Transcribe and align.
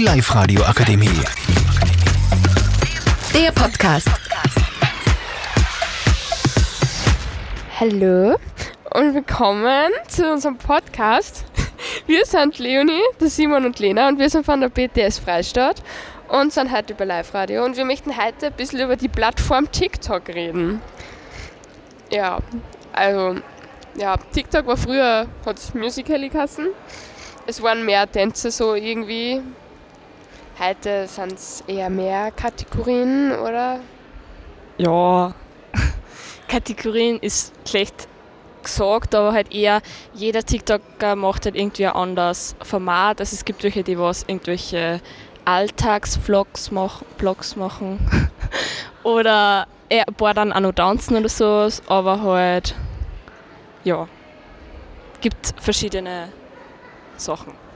Die 0.00 0.06
Live-Radio 0.06 0.62
Akademie. 0.62 1.20
Der 3.34 3.52
Podcast. 3.52 4.08
Hallo 7.78 8.36
und 8.94 9.14
willkommen 9.14 9.90
zu 10.08 10.32
unserem 10.32 10.56
Podcast. 10.56 11.44
Wir 12.06 12.24
sind 12.24 12.58
Leonie, 12.58 13.02
der 13.20 13.28
Simon 13.28 13.66
und 13.66 13.78
Lena 13.78 14.08
und 14.08 14.18
wir 14.18 14.30
sind 14.30 14.46
von 14.46 14.62
der 14.62 14.70
BTS 14.70 15.18
Freistadt 15.18 15.82
und 16.28 16.50
sind 16.50 16.72
heute 16.72 16.94
über 16.94 17.04
Live-Radio 17.04 17.62
und 17.66 17.76
wir 17.76 17.84
möchten 17.84 18.16
heute 18.16 18.46
ein 18.46 18.54
bisschen 18.54 18.80
über 18.80 18.96
die 18.96 19.08
Plattform 19.08 19.70
TikTok 19.70 20.28
reden. 20.28 20.80
Ja, 22.10 22.38
also, 22.94 23.34
ja, 23.98 24.16
TikTok 24.16 24.66
war 24.66 24.78
früher, 24.78 25.26
hat 25.44 25.58
es 25.58 25.74
Musical.ly 25.74 26.30
geheißen. 26.30 26.68
Es 27.46 27.62
waren 27.62 27.84
mehr 27.84 28.10
Tänze 28.10 28.50
so 28.50 28.74
irgendwie. 28.74 29.42
Heute 30.62 31.06
sind 31.06 31.32
es 31.32 31.64
eher 31.66 31.88
mehr 31.88 32.30
Kategorien, 32.32 33.32
oder? 33.32 33.80
Ja, 34.76 35.32
Kategorien 36.48 37.18
ist 37.20 37.54
schlecht 37.66 38.06
gesagt, 38.62 39.14
aber 39.14 39.32
halt 39.32 39.54
eher 39.54 39.80
jeder 40.12 40.42
TikToker 40.42 41.16
macht 41.16 41.46
halt 41.46 41.56
irgendwie 41.56 41.86
ein 41.86 41.94
anderes 41.94 42.56
Format. 42.62 43.20
Also 43.20 43.36
es 43.36 43.46
gibt 43.46 43.62
welche, 43.62 43.82
die 43.82 43.98
was 43.98 44.24
irgendwelche 44.24 45.00
Alltagsvlogs 45.46 46.70
mach, 46.70 47.04
Vlogs 47.16 47.56
machen 47.56 47.98
oder 49.02 49.66
ein 49.88 50.14
paar 50.14 50.34
dann 50.34 50.52
auch 50.52 50.60
noch 50.60 50.72
tanzen 50.72 51.16
oder 51.16 51.30
so, 51.30 51.70
aber 51.86 52.20
halt 52.20 52.74
ja, 53.84 54.06
gibt 55.22 55.54
verschiedene 55.58 56.28
Sachen. 57.16 57.69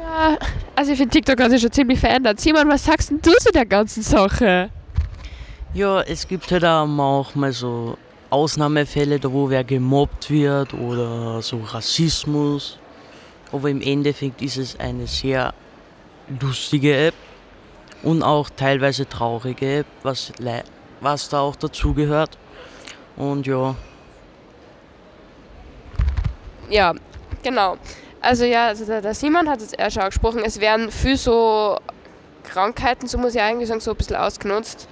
Ja, 0.00 0.38
also 0.74 0.92
ich 0.92 0.98
finde 0.98 1.12
TikTok 1.12 1.40
hat 1.40 1.50
sich 1.50 1.62
schon 1.62 1.72
ziemlich 1.72 2.00
verändert. 2.00 2.40
Simon, 2.40 2.68
was 2.68 2.84
sagst 2.84 3.10
denn 3.10 3.20
du 3.20 3.32
zu 3.32 3.50
der 3.52 3.66
ganzen 3.66 4.02
Sache? 4.02 4.70
Ja, 5.72 6.02
es 6.02 6.26
gibt 6.28 6.50
halt 6.50 6.64
auch 6.64 6.86
manchmal 6.86 7.52
so 7.52 7.96
Ausnahmefälle, 8.30 9.18
da 9.18 9.32
wo 9.32 9.48
wer 9.50 9.64
gemobbt 9.64 10.30
wird 10.30 10.74
oder 10.74 11.42
so 11.42 11.60
Rassismus. 11.60 12.78
Aber 13.52 13.70
im 13.70 13.80
Endeffekt 13.80 14.42
ist 14.42 14.56
es 14.56 14.78
eine 14.78 15.06
sehr 15.06 15.54
lustige 16.40 16.96
App 16.96 17.14
und 18.02 18.22
auch 18.22 18.50
teilweise 18.50 19.08
traurige 19.08 19.78
App, 19.80 19.86
was, 20.02 20.32
was 21.00 21.28
da 21.28 21.40
auch 21.40 21.56
dazugehört. 21.56 22.38
Und 23.16 23.46
ja. 23.46 23.74
Ja, 26.68 26.94
genau. 27.42 27.76
Also 28.24 28.44
ja, 28.44 28.68
also 28.68 28.86
der, 28.86 29.14
Simon 29.14 29.48
hat 29.48 29.60
jetzt 29.60 29.78
erst 29.78 29.96
schon 29.96 30.04
gesprochen, 30.06 30.42
es 30.44 30.58
werden 30.60 30.90
viel 30.90 31.16
so 31.16 31.78
Krankheiten, 32.42 33.06
so 33.06 33.18
muss 33.18 33.34
ich 33.34 33.40
eigentlich 33.40 33.68
sagen, 33.68 33.80
so 33.80 33.90
ein 33.90 33.96
bisschen 33.96 34.16
ausgenutzt. 34.16 34.88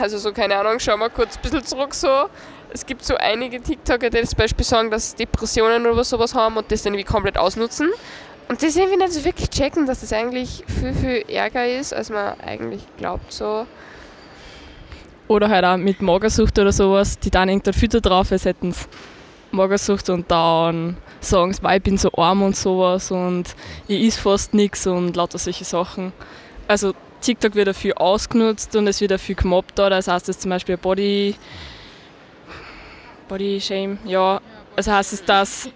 Also 0.00 0.18
so, 0.18 0.32
keine 0.32 0.56
Ahnung, 0.56 0.78
schauen 0.78 1.00
wir 1.00 1.10
kurz 1.10 1.36
ein 1.36 1.42
bisschen 1.42 1.64
zurück 1.64 1.94
so. 1.94 2.26
Es 2.72 2.86
gibt 2.86 3.04
so 3.04 3.16
einige 3.16 3.60
TikToker, 3.60 4.08
die 4.08 4.22
zum 4.22 4.38
Beispiel 4.38 4.64
sagen, 4.64 4.90
dass 4.90 5.14
Depressionen 5.14 5.86
oder 5.86 6.04
sowas 6.04 6.34
haben 6.34 6.56
und 6.56 6.70
das 6.72 6.82
dann 6.82 6.94
irgendwie 6.94 7.10
komplett 7.10 7.36
ausnutzen. 7.36 7.90
Und 8.48 8.62
das 8.62 8.76
irgendwie 8.76 8.96
nicht 8.96 9.12
so 9.12 9.24
wirklich 9.24 9.50
checken, 9.50 9.86
dass 9.86 10.00
das 10.00 10.12
eigentlich 10.12 10.64
viel, 10.66 10.94
viel 10.94 11.24
ärger 11.34 11.66
ist, 11.66 11.92
als 11.92 12.10
man 12.10 12.38
eigentlich 12.40 12.82
glaubt 12.96 13.32
so. 13.32 13.66
Oder 15.28 15.48
halt 15.48 15.64
auch 15.64 15.76
mit 15.76 16.02
Magersucht 16.02 16.58
oder 16.58 16.72
sowas, 16.72 17.18
die 17.18 17.30
dann 17.30 17.48
irgendein 17.48 17.74
Filter 17.74 18.00
drauf 18.00 18.32
ist, 18.32 18.44
hätten 18.44 18.72
sie 18.72 18.86
Magersucht 19.54 20.10
und 20.10 20.30
dann 20.30 20.96
sagen 21.20 21.52
sie, 21.52 21.60
ich 21.76 21.82
bin 21.82 21.96
so 21.96 22.10
arm 22.16 22.42
und 22.42 22.56
sowas 22.56 23.10
und 23.10 23.44
ich 23.88 24.02
is 24.02 24.16
fast 24.18 24.54
nichts 24.54 24.86
und 24.86 25.16
lauter 25.16 25.38
solche 25.38 25.64
Sachen. 25.64 26.12
Also 26.68 26.94
TikTok 27.20 27.54
wird 27.54 27.68
dafür 27.68 28.00
ausgenutzt 28.00 28.74
und 28.76 28.86
es 28.86 29.00
wird 29.00 29.10
dafür 29.10 29.34
gemobbt. 29.34 29.78
Da. 29.78 29.88
Das 29.88 30.08
heißt, 30.08 30.28
dass 30.28 30.38
zum 30.38 30.50
Beispiel 30.50 30.76
Body, 30.76 31.34
Body 33.28 33.60
Shame, 33.60 33.98
ja. 34.04 34.40
Also 34.76 34.92
heißt 34.92 35.12
es, 35.12 35.24
dass 35.24 35.68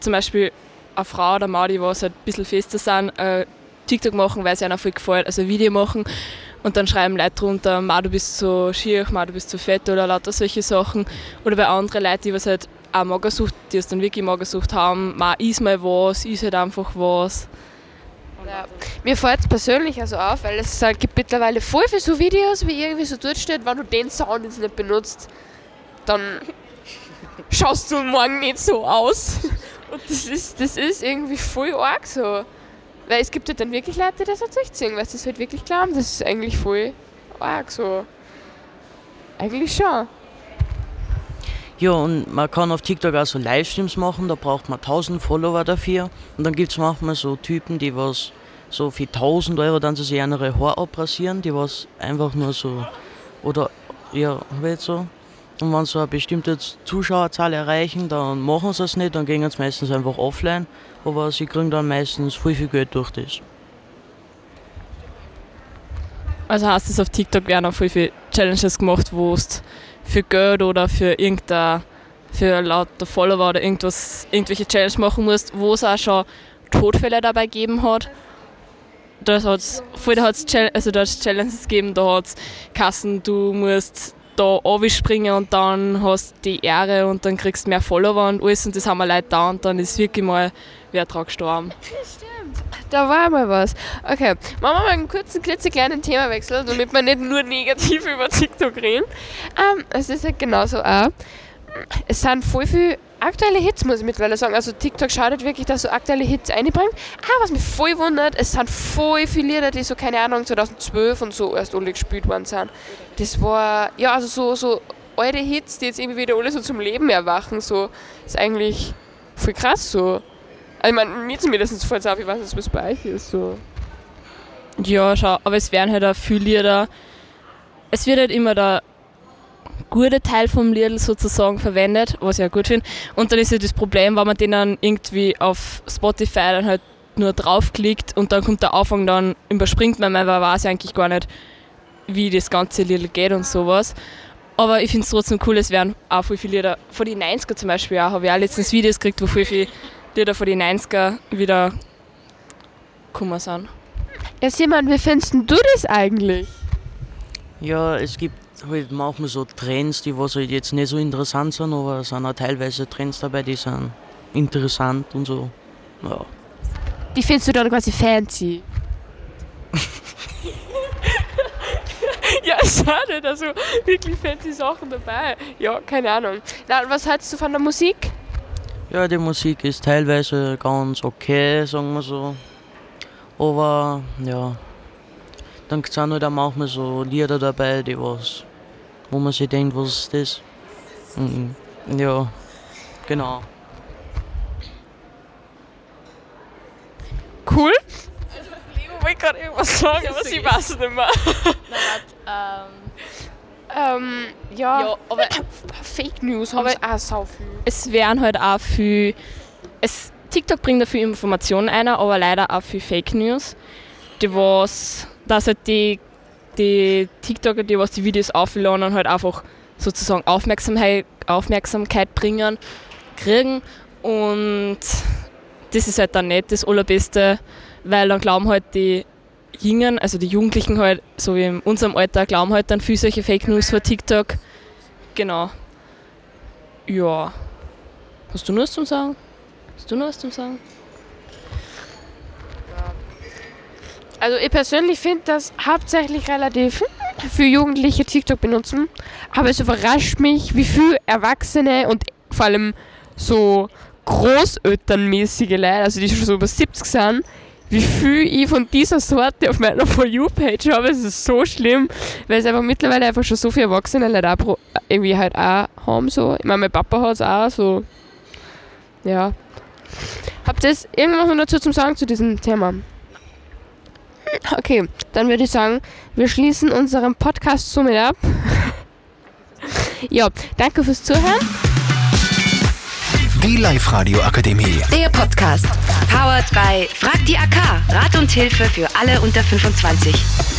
zum 0.00 0.12
Beispiel 0.12 0.52
eine 0.94 1.04
Frau 1.04 1.36
oder 1.36 1.48
Mann, 1.48 1.68
die 1.68 1.80
halt 1.80 2.04
ein 2.04 2.12
bisschen 2.24 2.44
fester 2.44 2.78
sind, 2.78 3.10
äh, 3.18 3.46
TikTok 3.86 4.14
machen, 4.14 4.44
weil 4.44 4.56
sie 4.56 4.64
einer 4.64 4.78
voll 4.78 4.92
gefällt, 4.92 5.26
also 5.26 5.42
ein 5.42 5.48
Video 5.48 5.70
machen 5.70 6.04
und 6.62 6.76
dann 6.76 6.86
schreiben 6.86 7.16
Leute 7.16 7.34
drunter, 7.34 7.80
Ma, 7.80 8.00
du 8.00 8.10
bist 8.10 8.38
so 8.38 8.72
schier, 8.72 9.06
Ma, 9.10 9.26
du 9.26 9.32
bist 9.32 9.50
so 9.50 9.58
fett 9.58 9.88
oder 9.88 10.06
lauter 10.06 10.32
solche 10.32 10.62
Sachen. 10.62 11.06
Oder 11.44 11.56
bei 11.56 11.66
anderen 11.66 12.04
Leuten, 12.04 12.22
die 12.22 12.34
was 12.34 12.46
halt 12.46 12.68
auch 12.92 13.04
Magersucht, 13.04 13.54
die 13.72 13.78
es 13.78 13.86
dann 13.86 14.00
wirklich 14.00 14.24
Magersucht 14.24 14.72
haben, 14.72 15.16
Ma, 15.16 15.34
is 15.34 15.60
mal 15.60 15.82
was, 15.82 16.24
is 16.24 16.42
halt 16.42 16.54
einfach 16.54 16.92
was. 16.94 17.48
Ja. 18.46 18.64
Mir 19.04 19.16
fällt 19.16 19.40
es 19.40 19.48
persönlich 19.48 20.00
also 20.00 20.16
auf, 20.16 20.42
weil 20.44 20.58
es 20.58 20.82
äh, 20.82 20.92
gibt 20.94 21.16
mittlerweile 21.16 21.60
voll 21.60 21.84
für 21.88 22.00
so 22.00 22.18
Videos, 22.18 22.66
wie 22.66 22.82
irgendwie 22.82 23.04
so 23.04 23.16
dort 23.16 23.38
steht, 23.38 23.64
wenn 23.64 23.76
du 23.76 23.84
den 23.84 24.10
Sound 24.10 24.44
jetzt 24.44 24.58
nicht 24.58 24.74
benutzt, 24.74 25.28
dann 26.06 26.40
schaust 27.50 27.90
du 27.92 28.02
morgen 28.02 28.40
nicht 28.40 28.58
so 28.58 28.84
aus. 28.84 29.38
Und 29.90 30.02
das 30.08 30.26
ist, 30.26 30.60
das 30.60 30.76
ist 30.76 31.02
irgendwie 31.02 31.36
voll 31.36 31.74
arg 31.74 32.06
so. 32.06 32.44
Weil 33.08 33.20
es 33.20 33.30
gibt 33.30 33.48
ja 33.48 33.54
dann 33.54 33.70
wirklich 33.72 33.96
Leute, 33.96 34.14
die 34.20 34.24
das 34.24 34.40
halt 34.40 34.54
durchziehen, 34.56 34.96
weil 34.96 35.04
sie 35.04 35.18
das 35.18 35.26
halt 35.26 35.38
wirklich 35.38 35.64
glauben, 35.64 35.94
das 35.94 36.12
ist 36.12 36.24
eigentlich 36.24 36.56
voll 36.56 36.92
arg 37.38 37.70
so. 37.70 38.06
Eigentlich 39.38 39.74
schon. 39.74 40.08
Ja, 41.82 41.90
und 41.90 42.32
man 42.32 42.48
kann 42.48 42.70
auf 42.70 42.80
TikTok 42.80 43.12
auch 43.16 43.26
so 43.26 43.40
Livestreams 43.40 43.96
machen, 43.96 44.28
da 44.28 44.36
braucht 44.36 44.68
man 44.68 44.78
1000 44.78 45.20
Follower 45.20 45.64
dafür. 45.64 46.10
Und 46.38 46.44
dann 46.44 46.54
gibt 46.54 46.70
es 46.70 46.78
manchmal 46.78 47.16
so 47.16 47.34
Typen, 47.34 47.80
die 47.80 47.96
was 47.96 48.30
so 48.70 48.92
für 48.92 49.02
1000 49.02 49.58
Euro 49.58 49.80
dann 49.80 49.96
sich 49.96 50.12
ihre 50.12 50.54
Haare 50.60 50.78
abrasieren, 50.78 51.42
die 51.42 51.52
was 51.52 51.88
einfach 51.98 52.34
nur 52.34 52.52
so, 52.52 52.86
oder 53.42 53.68
ja, 54.12 54.38
halt 54.62 54.80
so. 54.80 55.08
Und 55.60 55.72
wenn 55.72 55.84
sie 55.84 55.98
eine 55.98 56.06
bestimmte 56.06 56.56
Zuschauerzahl 56.84 57.52
erreichen, 57.52 58.08
dann 58.08 58.40
machen 58.40 58.72
sie 58.72 58.84
es 58.84 58.96
nicht, 58.96 59.16
dann 59.16 59.26
gehen 59.26 59.50
sie 59.50 59.58
meistens 59.58 59.90
einfach 59.90 60.18
offline, 60.18 60.68
aber 61.04 61.32
sie 61.32 61.46
kriegen 61.46 61.72
dann 61.72 61.88
meistens 61.88 62.36
viel, 62.36 62.54
viel 62.54 62.68
Geld 62.68 62.94
durch 62.94 63.10
das. 63.10 63.40
Also 66.46 66.68
heißt 66.68 66.90
es, 66.90 67.00
auf 67.00 67.08
TikTok 67.08 67.48
werden 67.48 67.66
auch 67.66 67.74
viel, 67.74 67.88
viel 67.88 68.12
Challenges 68.32 68.78
gemacht, 68.78 69.12
wo 69.12 69.34
du 69.36 69.42
für 70.04 70.22
Geld 70.22 70.62
oder 70.62 70.88
für 70.88 71.12
irgendein 71.18 71.82
für 72.32 72.62
lauter 72.62 73.06
Follower 73.06 73.50
oder 73.50 73.62
irgendwas, 73.62 74.26
irgendwelche 74.30 74.66
Challenges 74.66 74.98
machen 74.98 75.24
musst, 75.24 75.52
wo 75.56 75.74
es 75.74 75.84
auch 75.84 75.98
schon 75.98 76.24
Todfälle 76.70 77.20
dabei 77.20 77.44
gegeben 77.44 77.82
hat. 77.82 78.08
Da 79.20 79.40
hat 79.42 79.60
es 79.60 79.82
also 80.74 80.90
Challenges 80.90 81.62
gegeben, 81.62 81.94
da 81.94 82.16
hat 82.16 82.26
es 82.26 82.34
Kassen, 82.74 83.22
du 83.22 83.52
musst 83.52 84.16
da 84.36 84.60
springen 84.88 85.34
und 85.34 85.52
dann 85.52 86.02
hast 86.02 86.32
du 86.36 86.40
die 86.44 86.60
Ehre 86.64 87.06
und 87.06 87.24
dann 87.24 87.36
kriegst 87.36 87.66
du 87.66 87.70
mehr 87.70 87.80
Follower 87.80 88.28
und 88.28 88.42
alles 88.42 88.66
und 88.66 88.74
das 88.76 88.86
haben 88.86 88.98
wir 88.98 89.06
Leute 89.06 89.26
da 89.28 89.50
und 89.50 89.64
dann 89.64 89.78
ist 89.78 89.98
wirklich 89.98 90.24
mal 90.24 90.52
wer 90.92 91.06
dran 91.06 91.24
gestorben. 91.24 91.72
Stimmt, 91.80 92.62
da 92.90 93.08
war 93.08 93.30
mal 93.30 93.48
was. 93.48 93.74
Okay, 94.02 94.34
machen 94.60 94.60
wir 94.60 94.72
mal 94.72 94.88
einen 94.88 95.08
kurzen, 95.08 95.42
klitzekleinen 95.42 96.02
Themawechsel, 96.02 96.64
damit 96.64 96.92
wir 96.92 97.02
nicht 97.02 97.20
nur 97.20 97.42
negativ 97.42 98.06
über 98.14 98.28
TikTok 98.28 98.76
reden. 98.76 99.04
Ähm, 99.56 99.84
es 99.90 100.08
ist 100.08 100.24
halt 100.24 100.38
genauso 100.38 100.82
auch. 100.82 101.08
Es 102.06 102.20
sind 102.20 102.44
voll 102.44 102.66
viele 102.66 102.98
aktuelle 103.22 103.58
Hits, 103.58 103.84
muss 103.84 104.00
ich 104.00 104.04
mittlerweile 104.04 104.36
sagen. 104.36 104.54
Also 104.54 104.72
TikTok 104.72 105.10
schaut 105.10 105.42
wirklich, 105.44 105.66
dass 105.66 105.82
so 105.82 105.88
aktuelle 105.88 106.24
Hits 106.24 106.50
einbringt. 106.50 106.92
Ah, 107.22 107.42
was 107.42 107.50
mich 107.50 107.62
voll 107.62 107.96
wundert, 107.98 108.34
es 108.36 108.52
sind 108.52 108.68
voll 108.68 109.26
viele 109.26 109.54
Lieder, 109.54 109.70
die 109.70 109.82
so, 109.82 109.94
keine 109.94 110.20
Ahnung, 110.20 110.44
2012 110.44 111.22
und 111.22 111.34
so 111.34 111.56
erst 111.56 111.74
alle 111.74 111.92
gespielt 111.92 112.28
worden 112.28 112.44
sind. 112.44 112.70
Das 113.16 113.40
war, 113.40 113.90
ja, 113.96 114.14
also 114.14 114.26
so, 114.26 114.54
so 114.54 114.82
alte 115.16 115.38
Hits, 115.38 115.78
die 115.78 115.86
jetzt 115.86 115.98
irgendwie 115.98 116.22
wieder 116.22 116.36
alle 116.36 116.50
so 116.50 116.60
zum 116.60 116.80
Leben 116.80 117.08
erwachen, 117.10 117.60
so, 117.60 117.90
ist 118.26 118.38
eigentlich 118.38 118.94
voll 119.36 119.52
krass 119.52 119.90
so. 119.90 120.22
Also 120.80 120.88
ich 120.88 120.92
meine, 120.92 121.10
mir 121.10 121.38
zumindest 121.38 121.84
fällt 121.84 122.04
es 122.04 122.18
ich 122.18 122.26
weiß 122.26 122.40
nicht, 122.40 122.56
was 122.56 122.68
bei 122.68 122.92
euch 122.92 123.04
ist, 123.04 123.30
so. 123.30 123.58
Ja, 124.82 125.16
schau, 125.16 125.38
aber 125.44 125.56
es 125.56 125.70
werden 125.70 125.92
halt 125.92 126.04
auch 126.04 126.16
viele 126.16 126.44
Lieder, 126.44 126.88
es 127.90 128.06
wird 128.06 128.18
halt 128.18 128.30
immer 128.30 128.54
da 128.54 128.80
gute 129.92 130.22
Teil 130.22 130.48
vom 130.48 130.72
Lied 130.72 130.98
sozusagen 130.98 131.58
verwendet, 131.58 132.16
was 132.20 132.38
ich 132.38 132.46
auch 132.46 132.50
gut 132.50 132.68
finde. 132.68 132.84
Und 133.14 133.30
dann 133.30 133.38
ist 133.38 133.52
ja 133.52 133.58
das 133.58 133.74
Problem, 133.74 134.16
wenn 134.16 134.26
man 134.26 134.36
den 134.36 134.52
dann 134.52 134.78
irgendwie 134.80 135.38
auf 135.38 135.82
Spotify 135.86 136.50
dann 136.52 136.66
halt 136.66 136.80
nur 137.14 137.34
draufklickt 137.34 138.16
und 138.16 138.32
dann 138.32 138.42
kommt 138.42 138.62
der 138.62 138.72
Anfang, 138.72 139.06
dann 139.06 139.36
überspringt 139.50 139.98
man, 139.98 140.14
weil 140.14 140.24
man 140.24 140.40
weiß 140.40 140.64
eigentlich 140.64 140.94
gar 140.94 141.08
nicht, 141.08 141.28
wie 142.06 142.30
das 142.30 142.48
ganze 142.48 142.84
Lied 142.84 143.12
geht 143.12 143.32
und 143.32 143.44
sowas. 143.44 143.94
Aber 144.56 144.82
ich 144.82 144.90
finde 144.90 145.04
es 145.04 145.10
trotzdem 145.10 145.38
cool, 145.46 145.58
es 145.58 145.70
werden 145.70 145.94
auch 146.08 146.24
voll 146.24 146.38
viele 146.38 146.56
Lieder 146.56 146.78
von 146.90 147.04
den 147.04 147.22
90er 147.22 147.54
zum 147.54 147.68
Beispiel 147.68 147.98
auch, 147.98 148.12
habe 148.12 148.26
ich 148.26 148.32
auch 148.32 148.38
letztens 148.38 148.72
Videos 148.72 148.98
gekriegt, 148.98 149.20
wo 149.20 149.26
voll 149.26 149.44
viele 149.44 149.66
Lieder 150.16 150.34
von 150.34 150.46
den 150.46 150.62
90er 150.62 151.18
wieder 151.30 151.72
gekommen 153.12 153.38
sind. 153.38 153.68
Ja, 154.42 154.50
Simon, 154.50 154.88
wie 154.88 154.98
findest 154.98 155.34
du 155.34 155.56
das 155.74 155.84
eigentlich? 155.84 156.48
Ja, 157.60 157.96
es 157.98 158.16
gibt 158.16 158.41
halt 158.68 158.92
manchmal 158.92 159.28
so 159.28 159.44
Trends, 159.44 160.02
die 160.02 160.16
was 160.16 160.36
halt 160.36 160.50
jetzt 160.50 160.72
nicht 160.72 160.88
so 160.88 160.98
interessant 160.98 161.54
sind, 161.54 161.72
aber 161.72 162.00
es 162.00 162.08
sind 162.08 162.26
auch 162.26 162.32
teilweise 162.32 162.88
Trends 162.88 163.20
dabei, 163.20 163.42
die 163.42 163.56
sind 163.56 163.90
interessant 164.34 165.14
und 165.14 165.26
so. 165.26 165.50
Ja. 166.02 166.24
Die 167.16 167.22
findest 167.22 167.48
du 167.48 167.52
dann 167.52 167.68
quasi 167.68 167.92
fancy? 167.92 168.62
ja, 172.44 172.56
es 172.60 172.76
sind 172.76 172.88
halt 172.88 173.24
also 173.24 173.46
wirklich 173.84 174.16
fancy 174.16 174.52
Sachen 174.52 174.90
dabei. 174.90 175.36
Ja, 175.58 175.80
keine 175.80 176.10
Ahnung. 176.10 176.40
Na, 176.68 176.82
was 176.88 177.06
hältst 177.06 177.32
du 177.32 177.36
von 177.36 177.52
der 177.52 177.60
Musik? 177.60 178.10
Ja, 178.90 179.08
die 179.08 179.18
Musik 179.18 179.64
ist 179.64 179.84
teilweise 179.84 180.56
ganz 180.58 181.02
okay, 181.02 181.64
sagen 181.64 181.94
wir 181.94 182.02
so. 182.02 182.36
Aber 183.38 184.02
ja, 184.22 184.54
dann 185.68 185.82
sind 185.82 186.12
halt 186.12 186.24
auch 186.24 186.30
manchmal 186.30 186.68
so 186.68 187.02
Lieder 187.02 187.38
dabei, 187.38 187.82
die 187.82 187.98
was, 187.98 188.44
wo 189.12 189.18
man 189.18 189.32
sich 189.32 189.48
denkt, 189.48 189.76
was 189.76 189.88
ist 189.88 190.14
das? 190.14 190.40
Mhm. 191.16 191.54
Ja, 191.98 192.26
genau. 193.06 193.42
Cool. 197.50 197.72
Ich 198.76 199.04
wollte 199.04 199.16
gerade 199.18 199.38
irgendwas 199.38 199.80
sagen, 199.80 200.06
aber 200.08 200.26
ich 200.26 200.44
weiß 200.44 200.70
es 200.70 200.78
nicht 200.78 200.90
mehr. 200.92 201.08
ähm, 202.26 202.82
Ähm, 203.74 204.24
ja, 204.54 204.80
ja, 204.82 204.96
aber 205.08 205.22
Fake 205.82 206.22
News 206.22 206.52
haben 206.52 206.60
Aber- 206.66 206.70
sie 206.70 206.82
auch 206.82 206.98
so 206.98 207.24
viel. 207.36 207.46
es 207.64 207.90
wären 207.90 208.20
halt 208.20 208.38
auch 208.38 208.60
viel. 208.60 209.14
Es, 209.80 210.12
TikTok 210.30 210.60
bringt 210.62 210.82
dafür 210.82 211.00
Informationen 211.00 211.68
ein, 211.70 211.88
aber 211.88 212.18
leider 212.18 212.50
auch 212.50 212.60
viel 212.62 212.80
Fake 212.82 213.14
News. 213.14 213.56
Die 214.20 214.32
was, 214.34 215.06
dass 215.26 215.46
halt 215.46 215.58
die, 215.66 215.98
die 216.58 217.08
TikToker, 217.22 217.62
die 217.62 217.78
was 217.78 217.90
die 217.92 218.04
Videos 218.04 218.30
aufladen, 218.30 218.94
halt 218.94 219.06
einfach 219.06 219.42
sozusagen 219.78 220.26
Aufmerksamkeit, 220.26 221.06
Aufmerksamkeit 221.26 222.14
bringen, 222.14 222.58
kriegen. 223.16 223.62
Und 224.02 224.78
das 225.72 225.88
ist 225.88 225.98
halt 225.98 226.14
dann 226.14 226.28
nicht 226.28 226.52
das 226.52 226.64
Allerbeste, 226.64 227.38
weil 227.84 228.08
dann 228.08 228.20
glauben 228.20 228.48
halt 228.48 228.64
die 228.74 229.06
Jungen, 229.60 229.98
also 229.98 230.18
die 230.18 230.26
Jugendlichen 230.26 230.78
halt, 230.78 231.02
so 231.16 231.34
wie 231.34 231.44
in 231.44 231.60
unserem 231.60 231.96
Alter, 231.96 232.26
glauben 232.26 232.52
halt 232.52 232.70
dann 232.70 232.80
viel 232.80 232.96
solche 232.96 233.22
Fake 233.22 233.48
News 233.48 233.70
vor 233.70 233.80
TikTok. 233.80 234.34
Genau. 235.14 235.50
Ja. 236.86 237.32
Hast 238.32 238.48
du 238.48 238.52
noch 238.52 238.62
was 238.62 238.72
zum 238.72 238.86
Sagen? 238.86 239.14
Hast 239.76 239.90
du 239.90 239.96
noch 239.96 240.06
was 240.06 240.18
zum 240.18 240.30
Sagen? 240.30 240.58
Also 244.22 244.36
ich 244.36 244.50
persönlich 244.52 245.00
finde 245.00 245.22
das 245.24 245.52
hauptsächlich 245.60 246.28
relativ 246.28 246.84
für 247.34 247.42
Jugendliche 247.42 248.04
TikTok 248.04 248.40
benutzen. 248.40 248.88
Aber 249.34 249.50
es 249.50 249.58
überrascht 249.58 250.20
mich, 250.20 250.54
wie 250.54 250.62
viel 250.62 250.96
Erwachsene 251.06 251.88
und 251.88 252.04
vor 252.30 252.46
allem 252.46 252.72
so 253.16 253.68
Großelternmäßige 254.04 255.50
Leute, 255.50 255.72
also 255.72 255.98
die 255.98 256.08
schon 256.08 256.24
so 256.24 256.34
über 256.34 256.46
70 256.46 256.84
sind, 256.84 257.24
wie 257.68 257.80
viel 257.80 258.22
ich 258.22 258.48
von 258.48 258.68
dieser 258.72 259.00
Sorte 259.00 259.50
auf 259.50 259.58
meiner 259.58 259.88
For 259.88 260.06
You-Page 260.06 260.70
habe. 260.70 260.90
Es 260.90 261.02
ist 261.02 261.24
so 261.24 261.44
schlimm, 261.44 261.88
weil 262.28 262.38
es 262.38 262.46
einfach 262.46 262.62
mittlerweile 262.62 263.06
einfach 263.06 263.24
schon 263.24 263.36
so 263.36 263.50
viele 263.50 263.66
Erwachsene 263.66 264.06
Leute 264.06 264.30
auch 264.30 264.56
irgendwie 264.88 265.16
halt 265.16 265.34
auch 265.34 265.66
haben. 265.84 266.08
So. 266.10 266.36
Ich 266.38 266.44
meine, 266.44 266.58
mein 266.58 266.70
Papa 266.70 267.00
hat 267.00 267.14
es 267.14 267.22
auch 267.22 267.50
so. 267.50 267.82
Ja. 269.02 269.32
Habt 270.46 270.62
ihr 270.62 270.76
irgendwas 270.94 271.26
noch 271.26 271.36
dazu 271.38 271.58
zum 271.58 271.72
Sagen 271.72 271.96
zu 271.96 272.06
diesem 272.06 272.40
Thema? 272.40 272.72
Okay, 274.58 274.88
dann 275.12 275.28
würde 275.28 275.44
ich 275.44 275.50
sagen, 275.50 275.80
wir 276.14 276.28
schließen 276.28 276.70
unseren 276.70 277.14
Podcast 277.14 277.72
somit 277.72 277.96
ab. 277.96 278.16
ja, 280.10 280.28
danke 280.56 280.84
fürs 280.84 281.02
Zuhören. 281.02 281.40
Die 283.42 283.56
Live-Radio 283.56 284.20
Akademie. 284.22 284.80
Der 284.92 285.08
Podcast. 285.08 285.66
Powered 286.10 286.48
by 286.50 286.86
Frag 286.94 287.24
die 287.26 287.36
AK. 287.36 287.56
Rat 287.88 288.16
und 288.16 288.30
Hilfe 288.30 288.64
für 288.66 288.88
alle 288.94 289.20
unter 289.20 289.42
25. 289.42 290.51